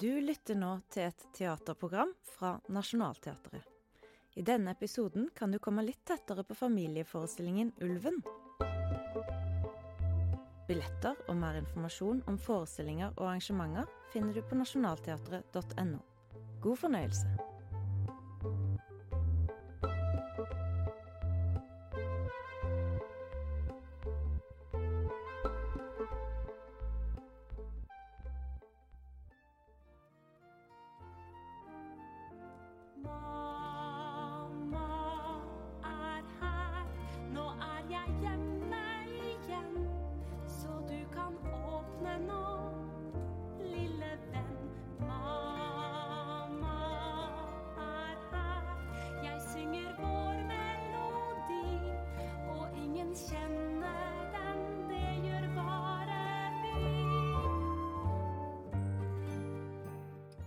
[0.00, 3.66] Du lytter nå til et teaterprogram fra Nationaltheatret.
[4.40, 8.16] I denne episoden kan du komme litt tettere på familieforestillingen Ulven.
[10.70, 16.00] Billetter og mer informasjon om forestillinger og arrangementer finner du på nasjonalteatret.no.
[16.64, 17.39] God fornøyelse.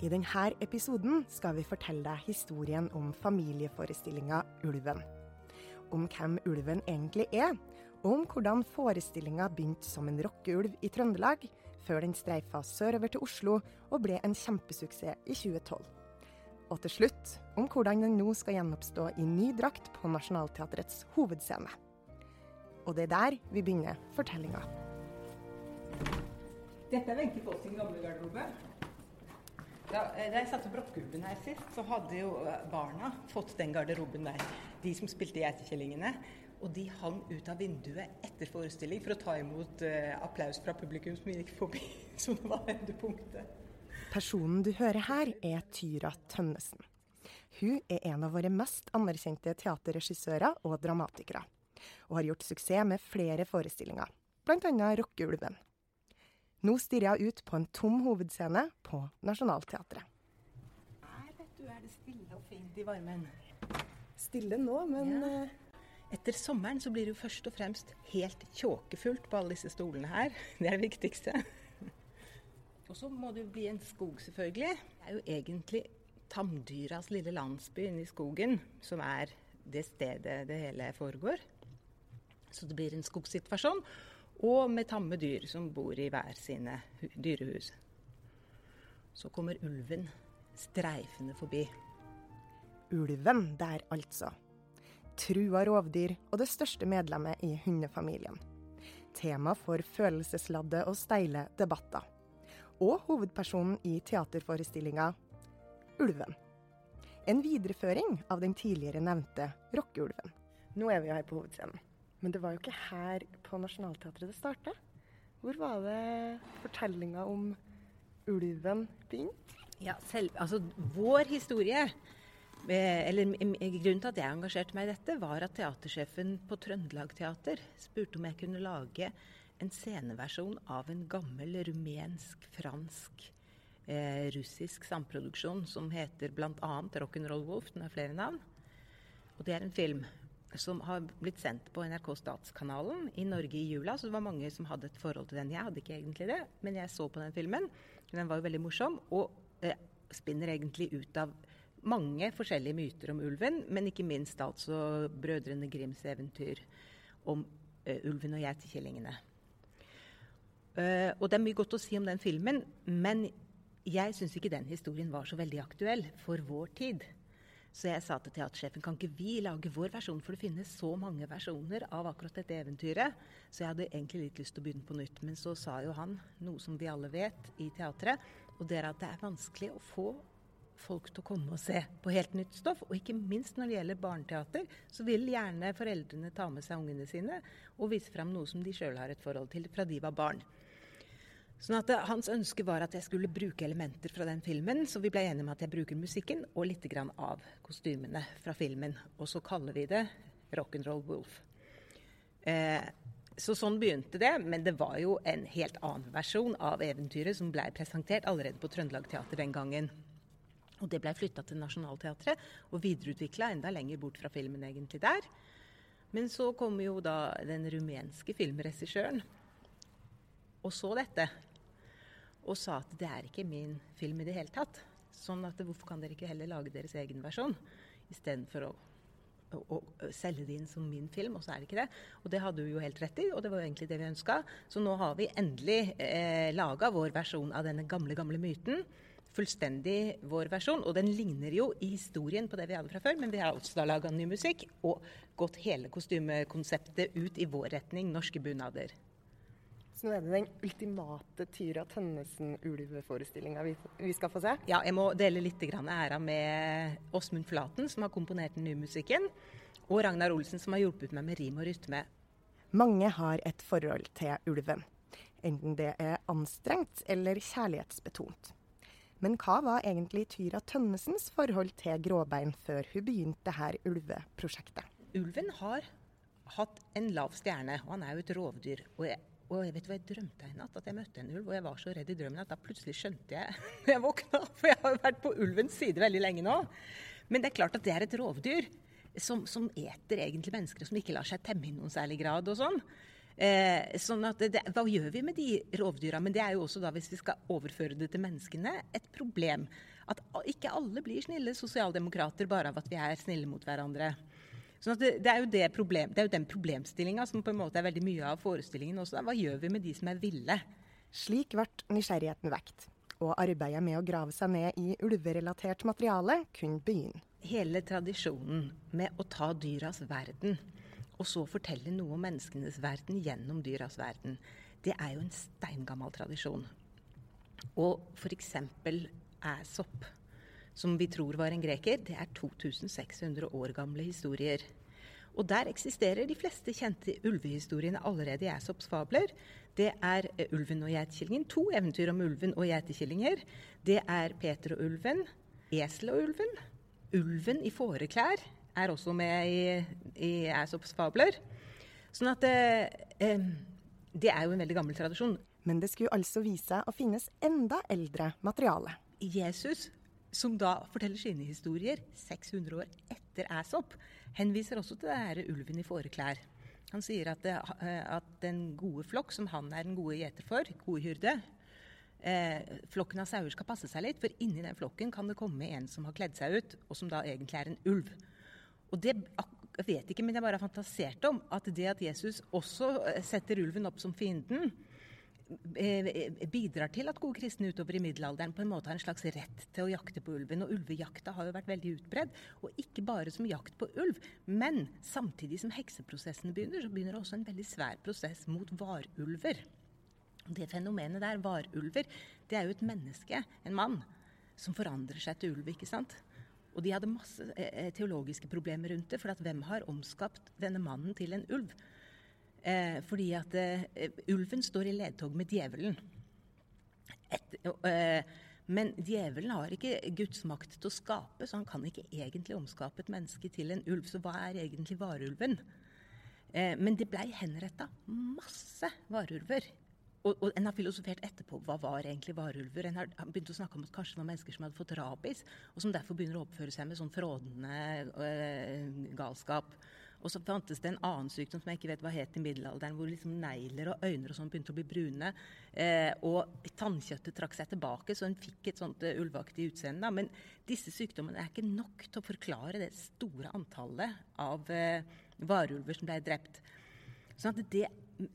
[0.04, 4.98] I denne episoden skal vi fortelle deg historien om familieforestillinga Ulven.
[5.96, 7.54] Om hvem ulven egentlig er,
[8.02, 11.46] og om hvordan forestillinga begynte som en rockeulv i Trøndelag,
[11.88, 15.88] før den streifa sørover til Oslo og ble en kjempesuksess i 2012.
[16.68, 21.72] Og til slutt om hvordan den nå skal gjenoppstå i ny drakt på Nationaltheatrets hovedscene.
[22.84, 24.68] Og det er der vi begynner fortellinga.
[26.92, 28.44] Dette er Wenche Foss sin gamle garderobe.
[29.94, 33.76] Da, eh, jeg satte opp rockeulven her sist, så hadde jo eh, barna fått den
[33.76, 34.46] garderoben der.
[34.82, 36.16] De som spilte Geitekjellingene.
[36.64, 40.72] Og de hang ut av vinduet etter forestilling for å ta imot uh, applaus fra
[40.80, 41.82] publikum som gikk forbi.
[42.24, 43.50] som det var endepunktet.
[44.14, 46.80] Personen du hører her, er Tyra Tønnesen.
[47.60, 51.44] Hun er en av våre mest anerkjente teaterregissører og dramatikere,
[52.08, 54.16] og har gjort suksess med flere forestillinger,
[54.48, 54.90] bl.a.
[55.04, 55.60] Rockeulven.
[56.64, 60.06] Nå stirrer jeg ut på en tom hovedscene på Nationaltheatret.
[61.04, 63.26] Her vet du, er det stille og fint i varmen.
[64.20, 65.44] Stille nå, men Ja.
[65.44, 65.60] eh,
[66.14, 70.08] Etter sommeren så blir det jo først og fremst helt tjåkefullt på alle disse stolene
[70.08, 70.30] her.
[70.60, 71.34] Det er det viktigste.
[72.88, 74.76] Og så må det jo bli en skog, selvfølgelig.
[74.78, 75.82] Det er jo egentlig
[76.30, 79.34] tamdyras lille landsby inne i skogen som er
[79.66, 81.42] det stedet det hele foregår.
[82.52, 83.82] Så det blir en skogsituasjon,
[84.40, 86.80] og med tamme dyr som bor i hver sine
[87.16, 87.72] dyrehus.
[89.14, 90.08] Så kommer ulven
[90.56, 91.70] streifende forbi.
[92.92, 94.30] ulven der, altså.
[95.18, 98.38] Trua rovdyr og det største medlemmet i hundefamilien.
[99.14, 102.02] Tema for følelsesladde og steile debatter.
[102.82, 105.14] Og hovedpersonen i teaterforestillinga
[106.02, 106.34] Ulven.
[107.26, 110.34] En videreføring av den tidligere nevnte rockeulven.
[110.76, 111.93] Nå er vi her på hovedscenen.
[112.24, 114.72] Men det var jo ikke her på Nationaltheatret det starta.
[115.44, 117.50] Hvor var det fortellinga om
[118.32, 119.60] ulven begynte?
[119.84, 120.62] Ja, selv, altså
[120.96, 126.38] vår historie eh, eller Grunnen til at jeg engasjerte meg i dette, var at teatersjefen
[126.48, 129.12] på Trøndelag Teater spurte om jeg kunne lage
[129.60, 133.28] en sceneversjon av en gammel rumensk, fransk,
[133.92, 136.74] eh, russisk samproduksjon som heter bl.a.
[137.04, 137.74] Rock'n'Roll Wolf.
[137.74, 138.40] Den har flere navn.
[139.36, 140.06] Og det er en film
[140.62, 143.98] som har blitt sendt på NRK Statskanalen i Norge i jula.
[143.98, 145.54] Så det var mange som hadde et forhold til den.
[145.54, 147.68] Jeg hadde ikke egentlig det, men jeg så på den filmen.
[148.12, 149.32] Den var jo veldig morsom, og
[149.66, 149.78] eh,
[150.14, 151.34] spinner egentlig ut av
[151.90, 156.62] mange forskjellige myter om ulven, men ikke minst altså Brødrene Grims eventyr
[157.32, 157.44] om
[157.86, 159.16] eh, ulven og geitekillingene.
[160.74, 163.28] Uh, og det er mye godt å si om den filmen, men
[163.86, 167.04] jeg syns ikke den historien var så veldig aktuell for vår tid.
[167.74, 170.92] Så jeg sa til teatersjefen kan ikke vi lage vår versjon, for det finnes så
[171.00, 173.18] mange versjoner av akkurat dette eventyret.
[173.50, 175.24] Så jeg hadde egentlig litt lyst til å begynne på nytt.
[175.26, 176.14] Men så sa jo han
[176.46, 178.22] noe som vi alle vet i teatret,
[178.60, 180.08] og det er at det er vanskelig å få
[180.84, 182.84] folk til å komme og se på helt nytt stoff.
[182.88, 187.08] Og ikke minst når det gjelder barneteater, så vil gjerne foreldrene ta med seg ungene
[187.10, 187.40] sine
[187.80, 190.44] og vise fram noe som de sjøl har et forhold til fra de var barn.
[191.64, 195.00] Sånn at eh, Hans ønske var at jeg skulle bruke elementer fra den filmen, så
[195.04, 198.96] vi ble enige om at jeg bruker musikken og litt av kostymene fra filmen.
[199.18, 200.04] Og så kaller vi det
[200.52, 201.40] Rock'n'Roll Wolf.
[202.44, 202.84] Eh,
[203.40, 207.50] så sånn begynte det, men det var jo en helt annen versjon av eventyret som
[207.52, 209.88] ble presentert allerede på Trøndelag Teater den gangen.
[210.84, 215.24] Og det ble flytta til Nationaltheatret og videreutvikla enda lenger bort fra filmen egentlig der.
[216.14, 219.24] Men så kom jo da den rumenske filmregissøren
[220.64, 221.28] og så dette.
[222.44, 224.82] Og sa at det er ikke min film i det hele tatt.
[225.14, 227.56] Sånn at hvorfor kan dere ikke heller lage deres egen versjon
[228.12, 228.74] istedenfor å
[229.54, 231.88] å, å selge det inn som min film, og så er det ikke det.
[232.24, 234.10] Og det hadde hun jo helt rett i, og det var jo egentlig det vi
[234.10, 234.40] ønska.
[234.72, 238.84] Så nå har vi endelig eh, laga vår versjon av denne gamle, gamle myten
[239.34, 240.84] fullstendig vår versjon.
[240.86, 243.56] Og den ligner jo i historien på det vi hadde fra før, men vi har
[243.56, 245.02] også da laga ny musikk og
[245.40, 248.94] gått hele kostymekonseptet ut i vår retning, norske bunader.
[250.04, 253.72] Så nå er det den ultimate Tyra Tønnesen-ulveforestillinga vi,
[254.04, 254.58] vi skal få se.
[254.68, 258.82] Ja, jeg må dele litt grann æra med Åsmund Flaten, som har komponert den nye
[258.82, 259.30] musikken,
[259.88, 262.04] og Ragnar Olsen, som har hjulpet meg med rim og rytme.
[262.76, 264.84] Mange har et forhold til ulven.
[265.40, 268.52] Enten det er anstrengt eller kjærlighetsbetont.
[269.24, 274.84] Men hva var egentlig Tyra Tønnesens forhold til gråbein før hun begynte dette ulveprosjektet?
[275.16, 275.94] Ulven har
[276.58, 278.90] hatt en lav stjerne, og han er jo et rovdyr.
[279.00, 279.08] Og
[279.52, 281.66] og jeg vet hva jeg drømte en natt, at jeg møtte en ulv, og jeg
[281.66, 284.80] var så redd i drømmen at da plutselig skjønte jeg når jeg våkna, for jeg
[284.84, 286.58] har jo vært på ulvens side veldig lenge nå.
[287.30, 288.70] Men det er klart at det er et rovdyr
[289.20, 292.50] som, som eter egentlig mennesker, og som ikke lar seg temme i noen særlig grad
[292.50, 292.80] og sånn.
[293.34, 295.48] Eh, sånn at det, Hva gjør vi med de
[295.80, 296.22] rovdyra?
[296.22, 299.66] Men det er jo også da, hvis vi skal overføre det til menneskene, et problem.
[300.10, 300.20] At
[300.50, 304.12] ikke alle blir snille sosialdemokrater bare av at vi er snille mot hverandre.
[304.84, 307.62] Sånn det, det, er jo det, problem, det er jo den problemstillinga som på en
[307.62, 309.16] måte er veldig mye av forestillingen også.
[309.18, 309.26] Da.
[309.30, 310.58] Hva gjør vi med de som er ville?
[311.14, 312.90] Slik ble nysgjerrigheten vekt,
[313.22, 317.24] og arbeidet med å grave seg ned i ulverelatert materiale kunne begynne.
[317.44, 320.56] Hele tradisjonen med å ta dyras verden
[321.20, 324.38] og så fortelle noe om menneskenes verden gjennom dyras verden.
[324.84, 326.66] Det er jo en steingammal tradisjon.
[327.80, 328.56] Og f.eks.
[329.44, 330.06] Æsop,
[330.76, 334.64] som vi tror var en greker, det er 2600 år gamle historier.
[335.34, 339.32] Og der eksisterer de fleste kjente ulvehistoriene allerede i Æsops fabler.
[339.78, 343.42] Det er Ulven og geitekillingen, to eventyr om ulven og geitekillinger.
[343.86, 345.24] Det er Peter og ulven,
[345.74, 346.54] Esel og ulven,
[347.14, 348.42] Ulven i fåreklær,
[348.76, 349.86] er også med i,
[350.18, 351.36] i Æsops fabler.
[352.14, 353.44] Sånn at eh,
[354.14, 355.36] det er jo en veldig gammel tradisjon.
[355.70, 358.98] Men det skulle altså vise seg å finnes enda eldre materiale.
[359.22, 359.88] Jesus,
[360.34, 363.96] som da forteller sine historier 600 år etter Æsop,
[364.38, 366.42] henviser også til det her ulven i fåreklær.
[366.94, 370.68] Han sier at, det, at, den gode flokk, som han er den gode gjeter for,
[370.86, 371.34] gode hyrde,
[372.22, 375.72] eh, flokken av sauer skal passe seg litt, for inni den flokken kan det komme
[375.74, 378.14] en som har kledd seg ut, og som da egentlig er en ulv.
[378.94, 379.16] Og det
[379.74, 383.24] jeg vet ikke, men jeg bare har fantasert om at det at Jesus også eh,
[383.26, 384.93] setter ulven opp som fienden, eh, eh,
[386.52, 389.64] bidrar til at gode kristne utover i middelalderen på en måte har en slags rett
[389.76, 390.66] til å jakte på ulven.
[390.66, 392.34] Og ulvejakta har jo vært veldig utbredd.
[392.62, 397.40] Og ikke bare som jakt på ulv, men samtidig som hekseprosessen begynner, så begynner også
[397.40, 399.64] en veldig svær prosess mot varulver.
[400.44, 402.08] Det fenomenet der, varulver,
[402.50, 404.02] det er jo et menneske, en mann,
[404.60, 406.14] som forandrer seg til ulv, ikke sant?
[406.74, 409.20] Og de hadde masse eh, teologiske problemer rundt det.
[409.22, 411.74] For hvem har omskapt denne mannen til en ulv?
[412.64, 413.84] Eh, fordi at eh,
[414.32, 415.98] ulven står i ledtog med djevelen.
[417.34, 417.58] Et,
[417.90, 418.24] eh,
[418.72, 423.04] men djevelen har ikke Guds makt til å skape, så han kan ikke egentlig omskape
[423.04, 424.08] et menneske til en ulv.
[424.08, 425.58] Så hva er egentlig varulven?
[426.54, 429.68] Eh, men det blei henretta masse varulver
[430.24, 432.88] og, og, en har filosofert etterpå hva var egentlig varulver.
[432.88, 435.44] En har begynt å snakke om at kanskje det var mennesker som hadde fått rabies,
[435.76, 437.80] og som derfor begynner å oppføre seg med sånn frådende
[438.24, 439.76] øh, galskap.
[440.24, 442.96] Og så fantes det en annen sykdom som jeg ikke vet hva het i middelalderen,
[442.96, 445.32] hvor liksom negler og øyne og sånn begynte å bli brune.
[445.76, 450.12] Eh, og tannkjøttet trakk seg tilbake, så en fikk et sånt uh, ulveaktig utseende.
[450.16, 450.32] Men
[450.70, 456.08] disse sykdommene er ikke nok til å forklare det store antallet av uh, varulver som
[456.08, 456.64] ble drept.
[457.36, 457.90] Sånn at det,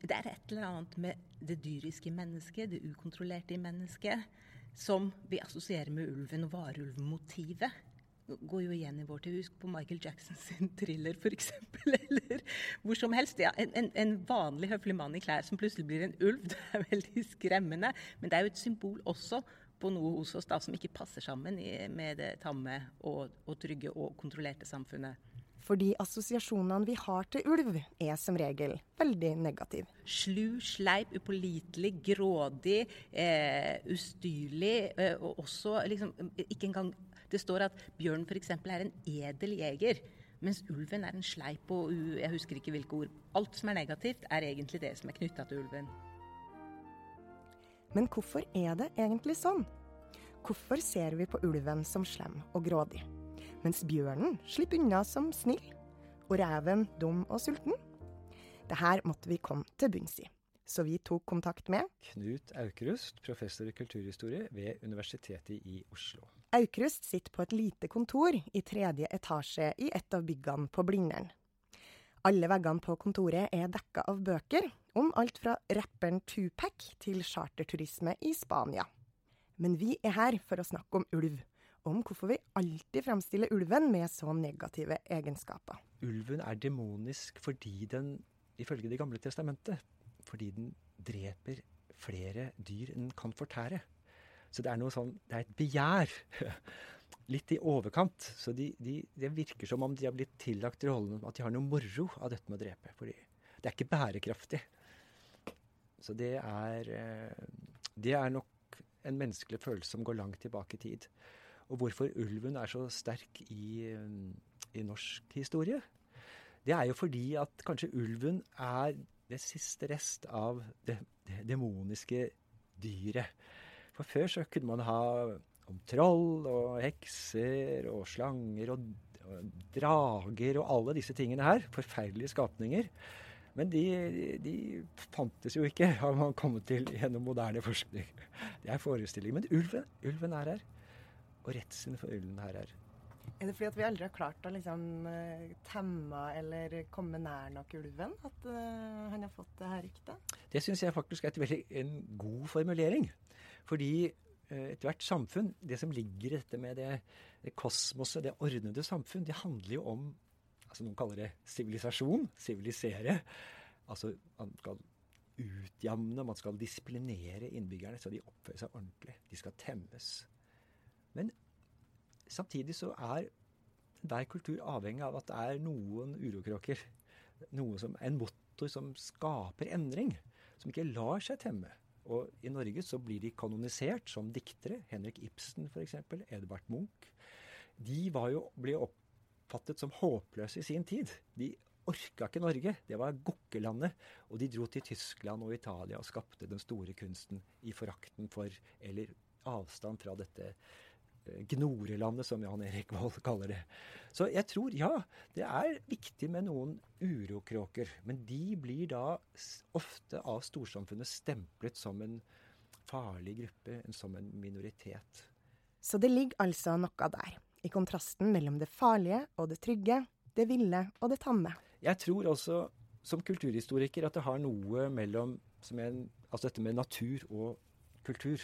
[0.04, 4.28] det er et eller annet med det dyriske mennesket, det ukontrollerte i mennesket,
[4.78, 7.87] som vi assosierer med ulven og varulvmotivet.
[8.28, 9.38] Går jo igjen i vår tid.
[9.40, 11.48] Husk på Michael Jacksons thriller, f.eks.
[11.98, 12.42] Eller
[12.82, 13.40] hvor som helst.
[13.40, 16.84] Ja, en, en, vanlig høflig mann i klær som plutselig blir en ulv, det er
[16.90, 17.94] veldig skremmende.
[18.20, 19.40] Men det er jo et symbol også
[19.78, 21.56] på noe hos oss da, som ikke passer sammen
[21.94, 25.16] med det tamme og, og trygge og kontrollerte samfunnet.
[25.68, 29.88] Fordi assosiasjonene vi har til ulv, er som regel veldig negative.
[30.08, 32.80] Slu, sleip, upålitelig, grådig,
[33.12, 34.92] eh, ustyrlig.
[34.96, 36.14] Eh, og også liksom
[36.48, 36.94] Ikke engang
[37.30, 38.50] Det står at bjørn f.eks.
[38.50, 40.02] er en edel jeger.
[40.40, 43.14] Mens ulven er en sleip og jeg husker ikke hvilke ord.
[43.34, 45.90] Alt som er negativt, er egentlig det som er knytta til ulven.
[47.96, 49.64] Men hvorfor er det egentlig sånn?
[50.46, 53.02] Hvorfor ser vi på ulven som slem og grådig?
[53.64, 55.62] mens bjørnen slipper unna som snill,
[56.28, 57.76] og reven dum og sulten?
[58.68, 60.26] Det her måtte vi komme til bunns i,
[60.68, 66.26] så vi tok kontakt med Knut Aukrust, professor i kulturhistorie ved Universitetet i Oslo.
[66.56, 71.26] Aukrust sitter på et lite kontor i tredje etasje i et av byggene på Blindern.
[72.24, 74.64] Alle veggene på kontoret er dekka av bøker
[74.96, 78.86] om alt fra rapperen Tupac til charterturisme i Spania.
[79.60, 81.44] Men vi er her for å snakke om ulv.
[81.84, 85.76] Om hvorfor vi alltid fremstiller ulven med så negative egenskaper.
[86.00, 88.14] Ulven er demonisk fordi den,
[88.56, 89.84] ifølge Det gamle testamentet,
[90.24, 91.60] fordi den dreper
[92.00, 93.84] flere dyr enn den kan fortære.
[94.50, 96.14] Så det er noe sånn Det er et begjær.
[97.34, 98.30] Litt i overkant.
[98.40, 101.52] Så de, de, det virker som om de har blitt tillagt rollen at de har
[101.52, 102.94] noe moro av dette med å drepe.
[102.96, 103.16] Fordi
[103.58, 104.62] det er ikke bærekraftig.
[106.00, 107.44] Så det er eh,
[107.98, 108.78] Det er nok
[109.08, 111.06] en menneskelig følelse som går langt tilbake i tid.
[111.68, 113.84] Og hvorfor ulven er så sterk i,
[114.74, 115.80] i norsk historie,
[116.64, 118.96] det er jo fordi at kanskje ulven er
[119.28, 122.28] det siste rest av det, det demoniske
[122.82, 123.32] dyret.
[123.98, 125.02] For før så kunne man ha
[125.68, 128.84] om troll og hekser og slanger og,
[129.26, 131.66] og drager og alle disse tingene her.
[131.74, 132.86] Forferdelige skapninger.
[133.58, 133.82] Men de,
[134.38, 134.54] de,
[135.16, 138.06] fantes jo ikke, har man kommet til gjennom moderne forskning.
[138.62, 139.34] Det er forestilling.
[139.34, 140.62] Men ulven, ulven er her.
[141.42, 142.76] Og redselen for ulven her er
[143.40, 147.50] Er det fordi at vi aldri har klart å liksom eh, temme eller komme nær
[147.54, 150.34] nok ulven at uh, han har fått det her ryktet?
[150.52, 153.06] Det syns jeg faktisk er et veldig, en god formulering.
[153.68, 156.92] Fordi uh, ethvert samfunn, det som ligger i dette med det,
[157.44, 160.08] det kosmoset, det ordnede samfunn, det handler jo om
[160.68, 162.26] altså Noen kaller det sivilisasjon.
[162.36, 163.18] Sivilisere.
[163.88, 164.80] Altså man skal
[165.38, 169.16] utjamne, man skal disiplinere innbyggerne så de oppfører seg ordentlig.
[169.30, 170.08] De skal temmes.
[171.16, 171.30] Men
[172.28, 173.30] samtidig så er
[174.08, 176.80] hver kultur avhengig av at det er noen urokråker.
[177.56, 180.12] Noe en motor som skaper endring.
[180.58, 181.70] Som ikke lar seg temme.
[182.08, 184.80] Og i Norge så blir de kanonisert som diktere.
[184.92, 185.98] Henrik Ibsen f.eks.
[186.32, 187.08] Edvard Munch.
[187.78, 191.12] De jo, ble oppfattet som håpløse i sin tid.
[191.38, 191.52] De
[191.88, 192.74] orka ikke Norge.
[192.88, 193.94] Det var gokkelandet.
[194.32, 198.52] Og de dro til Tyskland og Italia og skapte den store kunsten i forakten for,
[198.80, 199.12] eller
[199.48, 200.52] avstand fra dette
[201.50, 203.62] Gnorelandet, som Jan Erik Vold kaller det.
[204.12, 204.90] Så jeg tror, ja,
[205.36, 207.90] det er viktig med noen urokråker.
[208.08, 209.18] Men de blir da
[209.78, 212.18] ofte av storsamfunnet stemplet som en
[212.88, 215.24] farlig gruppe, som en minoritet.
[215.80, 220.02] Så det ligger altså noe der, i kontrasten mellom det farlige og det trygge,
[220.34, 221.52] det ville og det tamme.
[221.82, 222.62] Jeg tror også,
[223.02, 225.36] som kulturhistoriker, at det har noe mellom
[225.72, 227.58] en, altså dette med natur og
[228.06, 228.42] kultur.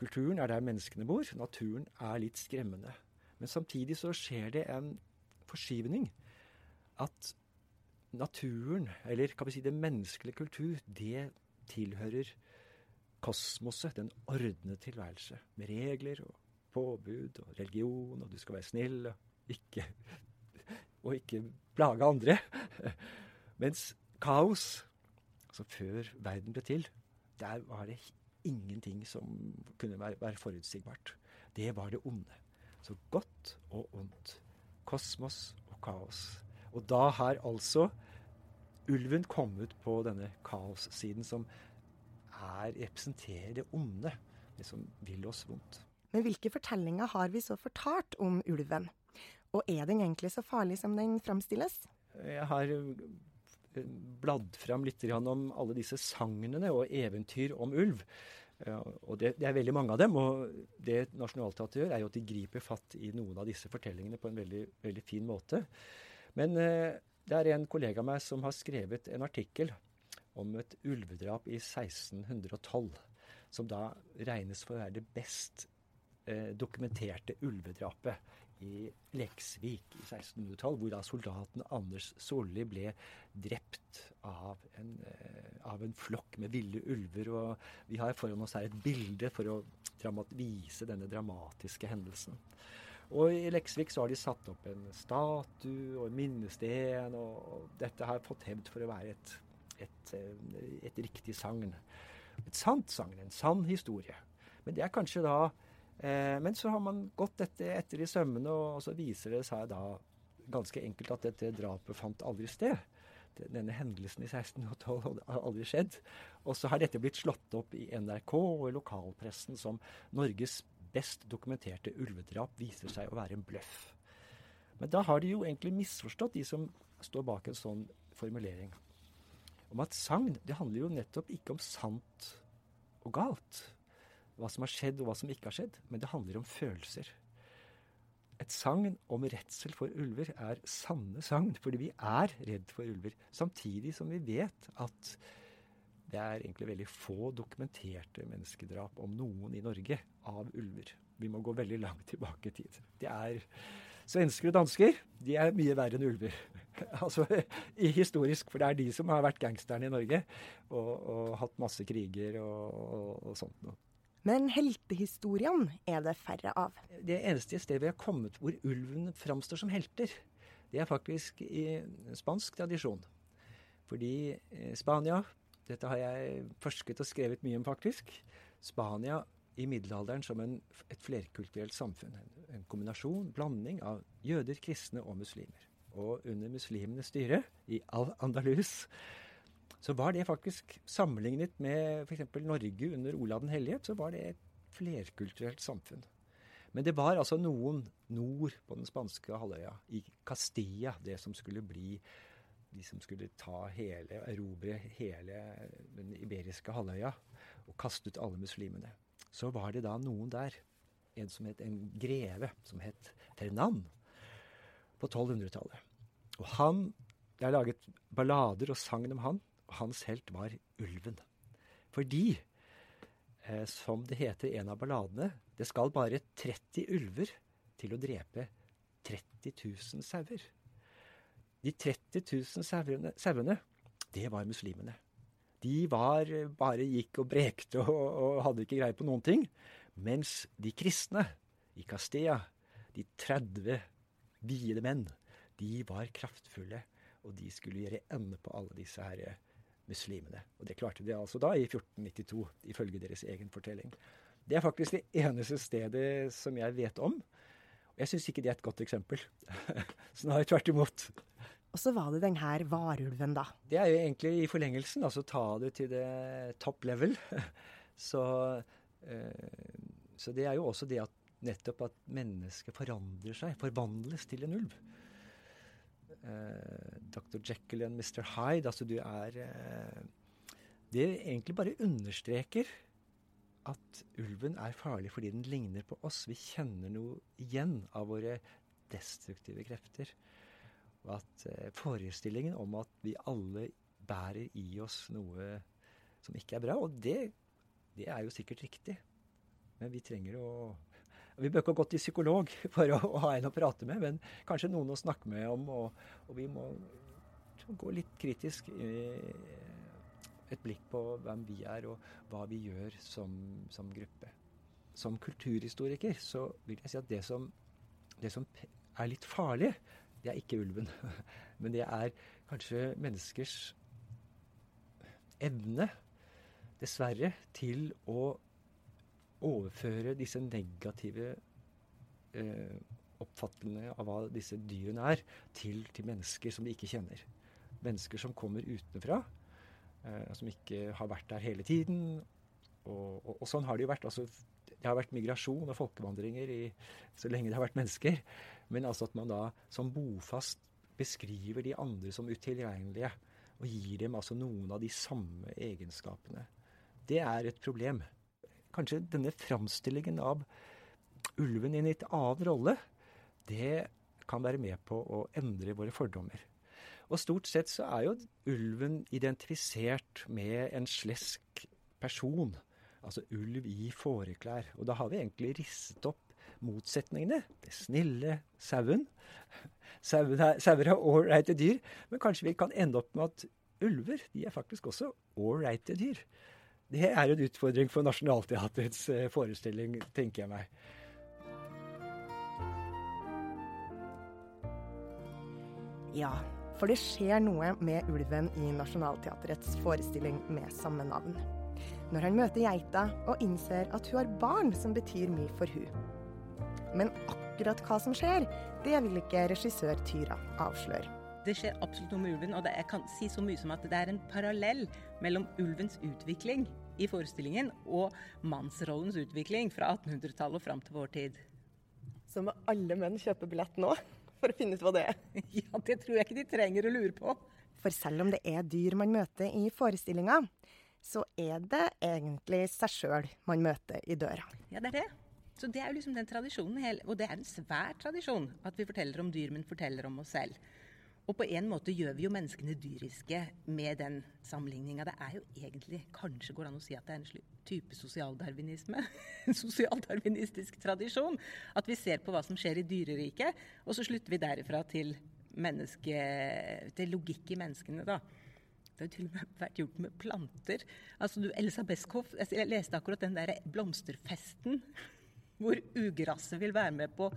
[0.00, 1.26] Kulturen er der menneskene bor.
[1.36, 2.92] Naturen er litt skremmende.
[3.38, 4.94] Men samtidig så skjer det en
[5.48, 6.06] forskyvning.
[7.00, 7.34] At
[8.16, 11.26] naturen, eller kan vi si det menneskelige kultur, det
[11.68, 12.32] tilhører
[13.20, 15.38] kosmoset, den ordnede tilværelse.
[15.56, 16.38] Med regler og
[16.72, 19.14] påbud og religion, og du skal være snill og
[19.48, 19.84] ikke,
[21.02, 21.42] og ikke
[21.74, 22.38] plage andre.
[23.60, 24.86] Mens kaos,
[25.48, 26.88] altså før verden ble til,
[27.40, 28.00] der var det
[28.44, 31.14] ingenting som kunne være, forutsigbart.
[31.56, 32.38] Det var det onde.
[32.82, 34.40] Så godt og ondt.
[34.84, 36.44] Kosmos og kaos.
[36.72, 37.88] Og da har altså
[38.88, 41.46] ulven kommet på denne kaossiden som
[42.32, 44.12] er, representerer det onde.
[44.56, 45.86] Det som vil oss vondt.
[46.12, 48.88] Men hvilke fortellinger har vi så fortalt om ulven?
[49.52, 51.80] Og er den egentlig så farlig som den fremstilles?
[52.24, 52.66] Jeg har
[53.74, 58.02] bladd fram litt om alle disse sagnene og eventyr om ulv.
[58.68, 60.16] Og det, det, er veldig mange av dem.
[60.20, 60.48] Og
[60.84, 64.30] det Nationaltheatret gjør, er jo at de griper fatt i noen av disse fortellingene på
[64.30, 65.62] en veldig, veldig fin måte.
[66.38, 69.72] Men eh, det er en kollega av meg som har skrevet en artikkel
[70.40, 72.90] om et ulvedrap i 1612.
[73.50, 73.88] Som da
[74.28, 75.79] regnes for å være det best eh,
[76.58, 82.92] dokumenterte ulvedrapet i Leksvik i 1600-tall, hvor da soldaten Anders Solli ble
[83.32, 87.30] drept av en, eh, av en, flokk med ville ulver.
[87.32, 89.60] Og vi har foran oss her et bilde for å
[90.36, 92.36] vise denne dramatiske hendelsen.
[93.10, 98.06] Og i Leksvik så har de satt opp en statue og en minnesten, og dette
[98.06, 99.34] har fått hevd for å være et,
[99.86, 101.72] et, eh, et riktig sagn.
[102.46, 104.14] Et sant sagn, en sann historie.
[104.64, 105.69] Men det er kanskje da Eh,
[106.00, 109.82] men så har man gått dette etter i sømmene, og, så viser det seg da
[110.50, 112.76] ganske enkelt at dette drapet fant aldri sted.
[113.40, 115.96] Denne hendelsen i 1612 har aldri skjedd.
[116.44, 119.78] Og så har dette blitt slått opp i NRK og i lokalpressen som
[120.16, 123.74] Norges best dokumenterte ulvedrap viser seg å være en bløff.
[124.80, 126.66] Men da har de jo egentlig misforstått, de som
[127.04, 127.82] står bak en sånn
[128.16, 128.72] formulering.
[129.70, 132.30] Om at sagn, det handler jo nettopp ikke om sant
[133.06, 133.60] og galt
[134.38, 137.10] hva som har skjedd og hva som ikke har skjedd, men det handler om følelser.
[138.40, 143.16] Et sagn om redsel for ulver er sanne sagn, fordi vi er redd for ulver.
[143.36, 145.14] Samtidig som vi vet at
[146.10, 149.94] Det er egentlig veldig få dokumenterte menneskedrap, om noen i Norge,
[150.26, 150.90] av ulver.
[151.22, 152.80] Vi må gå veldig langt tilbake i tid.
[152.98, 153.38] Det er
[154.10, 156.34] Svensker og dansker de er mye verre enn ulver.
[157.04, 157.28] altså
[157.76, 160.22] historisk, for det er de som har vært gangsterne i Norge
[160.70, 163.76] og, og hatt masse kriger og, og, og sånt noe.
[164.28, 166.76] Men heltehistoriene er det færre av.
[167.00, 170.12] Det eneste stedet vi har kommet hvor ulven framstår som helter,
[170.70, 171.80] det er faktisk i
[172.18, 173.00] spansk tradisjon.
[173.90, 175.22] Fordi eh, Spania
[175.70, 178.10] Dette har jeg forsket og skrevet mye om, faktisk.
[178.58, 179.20] Spania
[179.60, 180.56] i middelalderen som en,
[180.90, 182.16] et flerkulturelt samfunn.
[182.18, 185.68] En, en kombinasjon, blanding av jøder, kristne og muslimer.
[185.94, 188.88] Og under muslimenes styre i Al-Andalus
[189.80, 192.26] så var det faktisk sammenlignet med f.eks.
[192.44, 196.02] Norge under Olav den hellige, så var det et flerkulturelt samfunn.
[196.72, 197.82] Men det var altså noen
[198.14, 201.96] nord på den spanske halvøya, i Castilla, det som skulle bli
[202.70, 205.40] de som skulle ta hele, erobre hele
[205.96, 207.10] den iberiske halvøya
[207.66, 208.92] og kaste ut alle muslimene.
[209.34, 210.54] Så var det da noen der,
[211.18, 213.82] en som het en greve, som het Ternan,
[215.00, 215.86] på 1200-tallet.
[216.38, 216.90] Og han
[217.40, 219.38] Det er laget ballader og sagn om han,
[219.78, 221.18] hans helt var ulven.
[221.94, 222.38] Fordi,
[223.42, 227.30] eh, som det heter i en av balladene, det skal bare 30 ulver
[227.80, 228.46] til å drepe
[229.06, 230.42] 30 000 sauer.
[231.60, 232.64] De 30 000
[233.20, 233.56] sauene,
[234.12, 234.94] det var muslimene.
[235.60, 239.44] De var, bare gikk og brekte og, og hadde ikke greie på noen ting.
[240.00, 241.26] Mens de kristne
[241.76, 242.38] i Castilla,
[242.96, 243.76] de 30
[244.48, 245.04] viede menn,
[245.60, 246.80] de var kraftfulle.
[247.28, 249.40] Og de skulle gjøre ende på alle disse her eh,
[249.90, 250.42] muslimene.
[250.60, 253.92] Og det klarte de altså da, i 1492, ifølge deres egen fortelling.
[254.46, 257.18] Det er faktisk det eneste stedet som jeg vet om.
[257.20, 259.22] Og jeg syns ikke det er et godt eksempel.
[260.20, 261.10] Snarere tvert imot.
[261.70, 263.44] Og så var det den her varulven, da.
[263.70, 267.14] Det er jo egentlig i forlengelsen, altså ta det til det top level.
[268.00, 268.22] Så,
[269.04, 269.48] øh,
[270.16, 271.10] så det er jo også det at
[271.44, 274.78] nettopp at mennesket forandrer seg, forvandles til en ulv.
[276.20, 277.40] Eh, Dr.
[277.40, 278.20] Jekyll og Mr.
[278.34, 280.00] Hyde, altså du er eh,
[280.92, 282.68] Det egentlig bare understreker
[283.70, 286.26] at ulven er farlig fordi den ligner på oss.
[286.28, 288.38] Vi kjenner noe igjen av våre
[288.90, 290.10] destruktive krefter.
[291.06, 293.68] Og at eh, forestillingen om at vi alle
[294.10, 295.54] bærer i oss noe
[296.20, 297.30] som ikke er bra, og det,
[297.96, 298.98] det er jo sikkert riktig.
[299.80, 300.50] Men vi trenger å
[301.40, 304.20] Vi bør ikke gått til psykolog for å, å, ha en å prate med, men
[304.48, 305.68] kanskje noen å snakke med om.
[305.72, 306.66] Og, og vi må
[307.80, 308.66] gå litt kritisk
[310.50, 312.00] et blikk på hvem vi er, og
[312.30, 313.32] hva vi gjør som,
[313.70, 314.30] som gruppe.
[314.98, 317.46] Som kulturhistoriker så vil jeg si at det som,
[318.20, 318.46] det som
[318.98, 319.70] er litt farlig,
[320.20, 320.90] det er ikke ulven.
[321.62, 322.12] Men det er
[322.50, 323.56] kanskje menneskers
[325.40, 325.88] evne,
[326.80, 328.34] dessverre, til å
[329.46, 331.32] overføre disse negative
[332.36, 332.78] eh,
[333.20, 335.22] oppfattelsene av hva disse dyrene er,
[335.56, 337.24] til, til, mennesker som de ikke kjenner.
[337.84, 339.20] Mennesker som kommer utenfra,
[340.04, 342.20] eh, som ikke har vært der hele tiden.
[342.84, 344.08] Og, og, og sånn har det jo vært.
[344.08, 344.26] altså
[344.80, 346.60] det har vært migrasjon og folkevandringer i,
[347.18, 348.20] så lenge det har vært mennesker.
[348.72, 350.62] Men altså at man da som bofast
[351.00, 353.10] beskriver de andre som utilregnelige.
[353.60, 356.46] Og gir dem altså noen av de samme egenskapene.
[357.04, 358.00] Det er et problem.
[358.74, 360.44] Kanskje denne framstillingen av
[361.40, 362.76] ulven i en litt annen rolle,
[363.50, 363.88] det
[364.30, 366.38] kan være med på å endre våre fordommer.
[367.10, 368.16] Og stort sett så er jo
[368.52, 371.64] ulven identifisert med en slesk
[372.00, 372.54] person
[373.00, 374.66] Altså ulv i fåreklær.
[374.78, 377.42] Og da har vi egentlig risset opp motsetningene.
[377.64, 379.06] Det snille sauen.
[380.04, 381.80] Sauer er ålreite dyr,
[382.10, 383.46] men kanskje vi kan ende opp med at
[383.84, 386.20] ulver de er faktisk også ålreite dyr.
[386.90, 390.66] Det er en utfordring for Nationaltheatrets eh, forestilling, tenker jeg meg.
[396.18, 396.32] Ja,
[396.80, 401.38] for det skjer noe med ulven i Nationaltheatrets forestilling med samme navn
[402.10, 405.86] når han møter geita og innser at hun har barn som betyr mye for hun.
[406.98, 408.46] Men akkurat hva som skjer,
[408.84, 411.06] det vil ikke regissør Tyra avsløre.
[411.46, 413.96] Det skjer absolutt noe med ulven, og jeg kan si så mye som at det
[413.96, 414.82] er en parallell
[415.24, 416.66] mellom ulvens utvikling
[417.00, 418.14] i forestillingen og
[418.46, 421.38] mannsrollens utvikling fra 1800-tallet og fram til vår tid.
[422.30, 423.94] Så må alle menn kjøpe billett nå
[424.40, 425.22] for å finne ut hva det er?
[425.60, 427.34] Ja, det tror jeg ikke de trenger å lure på.
[427.80, 430.42] For selv om det er dyr man møter i forestillinga,
[431.00, 434.44] så er det egentlig seg sjøl man møter i døra.
[434.68, 435.08] Ja, det er det.
[435.60, 438.86] Så det er jo liksom den tradisjonen, og det er en svær tradisjon, at vi
[438.88, 440.56] forteller om dyr, men forteller om oss selv.
[441.30, 443.38] Og på en måte gjør vi jo menneskene dyriske
[443.70, 445.04] med den sammenligninga.
[445.06, 447.98] Det er jo egentlig Kanskje går det an å si at det er en type
[447.98, 449.04] sosialdarwinisme.
[449.46, 451.38] En sosialdarwinistisk tradisjon.
[451.78, 455.14] At vi ser på hva som skjer i dyreriket, og så slutter vi derifra til,
[455.54, 456.26] menneske,
[456.98, 458.18] til logikk i menneskene, da.
[458.90, 460.82] Det har til og med vært gjort med planter.
[461.22, 464.82] Altså, du, Elsa Beskow, jeg leste akkurat den der blomsterfesten
[465.62, 467.30] hvor ugresset vil være med på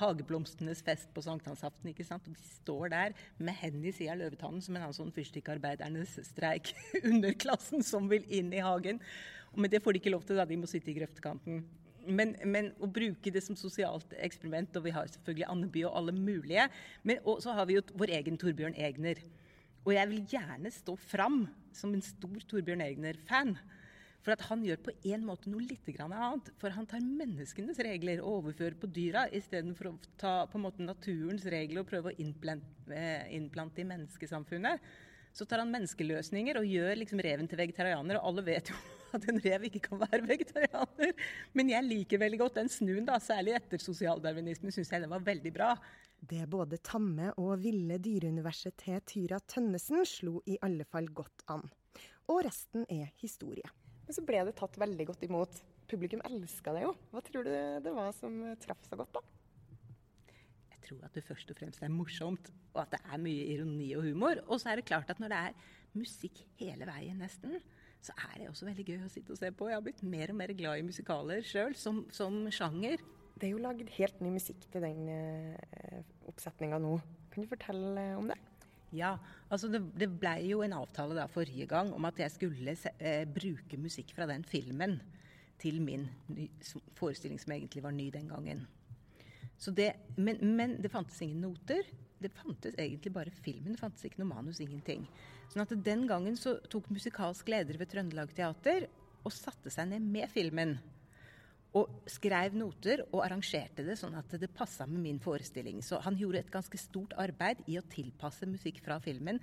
[0.00, 1.90] hageblomstenes fest på sankthansaften.
[1.90, 2.26] ikke sant?
[2.28, 6.74] Og de står der med hendene i sida av løvetannen som en sånn fyrstikkarbeidernes streik.
[7.12, 9.00] Underklassen som vil inn i hagen.
[9.56, 10.44] Men det får de ikke lov til, da.
[10.48, 11.64] De må sitte i grøftekanten.
[12.06, 16.14] Men, men, å bruke det som sosialt eksperiment, og vi har selvfølgelig Andeby og alle
[16.14, 16.68] mulige.
[17.02, 19.22] Men, så har vi jo vår egen Torbjørn Egner.
[19.86, 23.56] Og jeg vil gjerne stå fram som en stor Torbjørn Egner-fan.
[24.24, 26.48] For at han gjør på en måte noe litt annet.
[26.60, 30.86] For han tar menneskenes regler og overfører på dyra, istedenfor å ta på en måte
[30.86, 33.04] naturens regler og prøve å innplante,
[33.36, 34.90] innplante i menneskesamfunnet.
[35.36, 38.18] Så tar han menneskeløsninger og gjør liksom reven til vegetarianer.
[38.18, 38.78] Og alle vet jo
[39.16, 41.14] at en rev ikke kan være vegetarianer.
[41.56, 44.74] Men jeg liker veldig godt den snuen, da, særlig etter sosialdarwinismen.
[44.74, 45.74] Syns jeg den var veldig bra.
[46.16, 51.66] Det både tamme og ville dyreuniverset til Tyra Tønnesen slo i alle fall godt an.
[52.32, 53.68] Og resten er historie.
[54.06, 55.62] Men så ble det tatt veldig godt imot.
[55.90, 56.92] Publikum elska det jo.
[57.12, 59.22] Hva tror du det var som traff så godt, da?
[60.74, 63.88] Jeg tror at det først og fremst er morsomt, og at det er mye ironi
[63.98, 64.42] og humor.
[64.46, 65.58] Og så er det klart at når det er
[65.96, 67.58] musikk hele veien, nesten,
[68.06, 69.70] så er det også veldig gøy å sitte og se på.
[69.70, 73.02] Jeg har blitt mer og mer glad i musikaler sjøl, som, som, sjanger.
[73.36, 76.94] Det er jo lagd helt ny musikk til den eh, oppsetninga nå.
[77.32, 78.38] Kan du fortelle om det?
[78.94, 79.16] Ja,
[79.50, 82.92] altså det, det blei jo en avtale da forrige gang om at jeg skulle se,
[82.98, 85.00] eh, bruke musikk fra den filmen
[85.58, 86.46] til min ny,
[86.94, 88.66] forestilling, som egentlig var ny den gangen.
[89.56, 91.86] Det, men, men, det fantes ingen noter.
[92.20, 93.72] Det fantes egentlig bare filmen.
[93.72, 95.06] Det fantes ikke noe manus, ingenting.
[95.50, 98.86] Sånn at Den gangen så tok musikalsk leder ved Trøndelag Teater
[99.26, 100.76] og satte seg ned med filmen
[101.76, 105.82] og skrev noter og arrangerte det sånn at det passa med min forestilling.
[105.84, 109.40] Så han gjorde et ganske stort arbeid i å tilpasse musikk fra filmen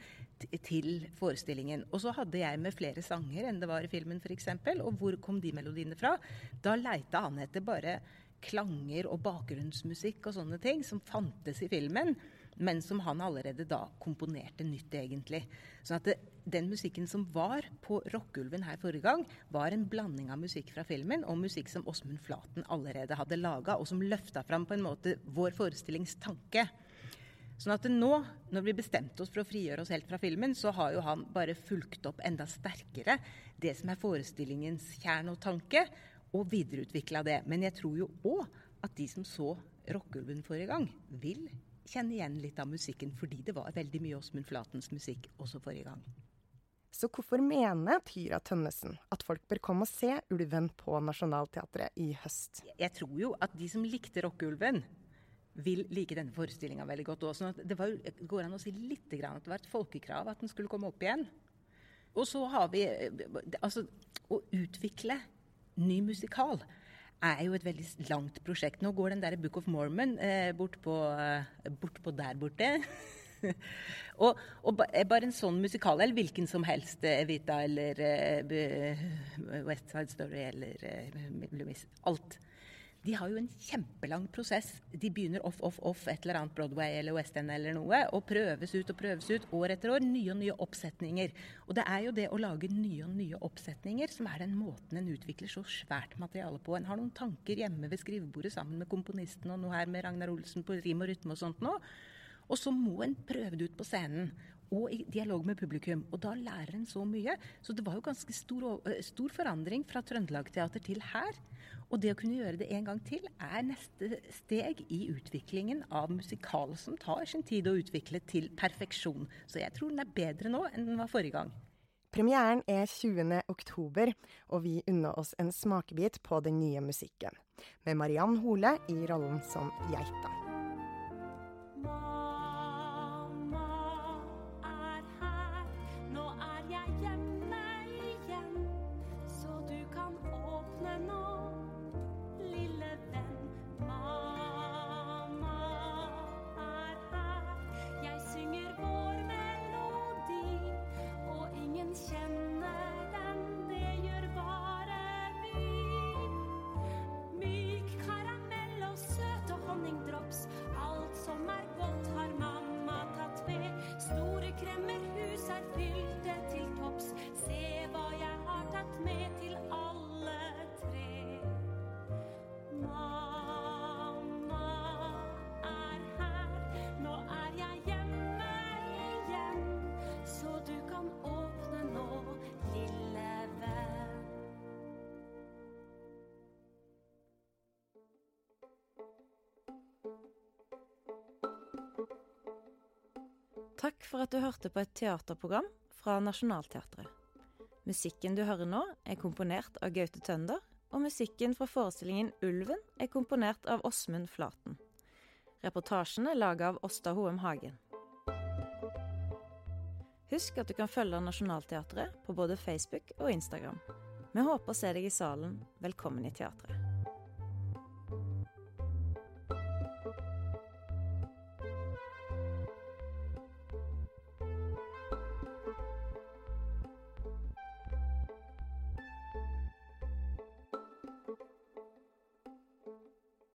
[0.65, 1.85] til forestillingen.
[1.91, 4.49] Og så hadde jeg med flere sanger enn det var i filmen f.eks.
[4.79, 6.15] Og hvor kom de melodiene fra?
[6.63, 7.99] Da leita han etter bare
[8.43, 12.15] klanger og bakgrunnsmusikk og sånne ting som fantes i filmen
[12.57, 15.43] men som han allerede da komponerte nytt, egentlig.
[15.83, 20.31] Sånn at det, den musikken som var på Rockeulven her forrige gang, var en blanding
[20.33, 24.43] av musikk fra filmen og musikk som Åsmund Flaten allerede hadde laga, og som løfta
[24.47, 26.67] fram på en måte vår forestillingstanke.
[27.61, 28.11] Sånn at nå,
[28.51, 31.23] når vi bestemte oss for å frigjøre oss helt fra filmen, så har jo han
[31.33, 33.19] bare fulgt opp enda sterkere
[33.61, 35.85] det som er forestillingens kjerne og tanke,
[36.33, 37.43] og videreutvikla det.
[37.45, 38.47] Men jeg tror jo òg
[38.83, 39.53] at de som så
[39.93, 40.85] Rockeulven forrige gang,
[41.19, 41.45] vil
[41.89, 45.89] kjenne igjen litt av musikken, fordi det var veldig mye Åsmund Flatens musikk også forrige
[45.89, 46.03] gang.
[46.93, 52.11] Så hvorfor mener Tyra Tønnesen at folk bør komme og se Ulven på Nationaltheatret i
[52.21, 52.61] høst?
[52.77, 54.83] Jeg tror jo at de som likte Rockeulven,
[55.53, 57.35] vil like denne forestillinga veldig godt òg.
[57.37, 57.91] Sånn det var,
[58.29, 60.89] går an å si litt grann at det var et folkekrav at den skulle komme
[60.89, 61.27] opp igjen.
[62.13, 62.85] Og så har vi
[63.59, 63.85] Altså,
[64.33, 65.17] å utvikle
[65.81, 66.61] ny musikal
[67.23, 68.83] er jo et veldig langt prosjekt.
[68.83, 72.69] Nå går den der Book of Mormon eh, bort, på, eh, bort, der borte.
[74.23, 79.05] og, og, eh, bare en sånn musikal, eller hvilken som helst, eh, Evita eller eh,
[79.67, 82.39] West Side Story eller eh, Alt
[83.03, 84.69] de har jo en kjempelang prosess.
[84.91, 88.23] De begynner off, off, off, et eller annet Broadway eller West End eller noe, og
[88.29, 90.05] prøves ut og prøves ut år etter år.
[90.07, 91.33] Nye og nye oppsetninger.
[91.67, 95.01] Og det er jo det å lage nye og nye oppsetninger som er den måten
[95.01, 96.77] en utvikler så svært materiale på.
[96.77, 100.31] En har noen tanker hjemme ved skrivebordet sammen med komponisten og noe her med Ragnar
[100.31, 101.75] Olsen på rim og rytme og sånt nå.
[102.47, 104.31] Og så må en prøve det ut på scenen
[104.73, 106.03] og i dialog med publikum.
[106.11, 107.35] Og da lærer en så mye.
[107.61, 111.37] Så det var jo ganske stor, stor forandring fra Trøndelag Teater til her.
[111.93, 116.09] Og det å kunne gjøre det en gang til er neste steg i utviklingen av
[116.13, 119.29] musikal, som tar sin tid å utvikle til perfeksjon.
[119.45, 121.53] Så jeg tror den er bedre nå enn den var forrige gang.
[122.13, 123.39] Premieren er 20.
[123.49, 124.11] oktober,
[124.53, 127.33] og vi unner oss en smakebit på den nye musikken.
[127.85, 130.42] Med Mariann Hole i rollen som geita.
[151.93, 152.22] 下。
[193.83, 197.09] Takk for at du hørte på et teaterprogram fra Nationaltheatret.
[197.83, 200.61] Musikken du hører nå, er komponert av Gaute Tønder,
[200.95, 204.77] og musikken fra forestillingen Ulven er komponert av Åsmund Flaten.
[205.67, 207.75] Reportasjen er laga av Åsta Hoem Hagen.
[210.31, 213.83] Husk at du kan følge Nationaltheatret på både Facebook og Instagram.
[214.31, 215.59] Vi håper å se deg i salen.
[215.83, 216.82] Velkommen i teatret.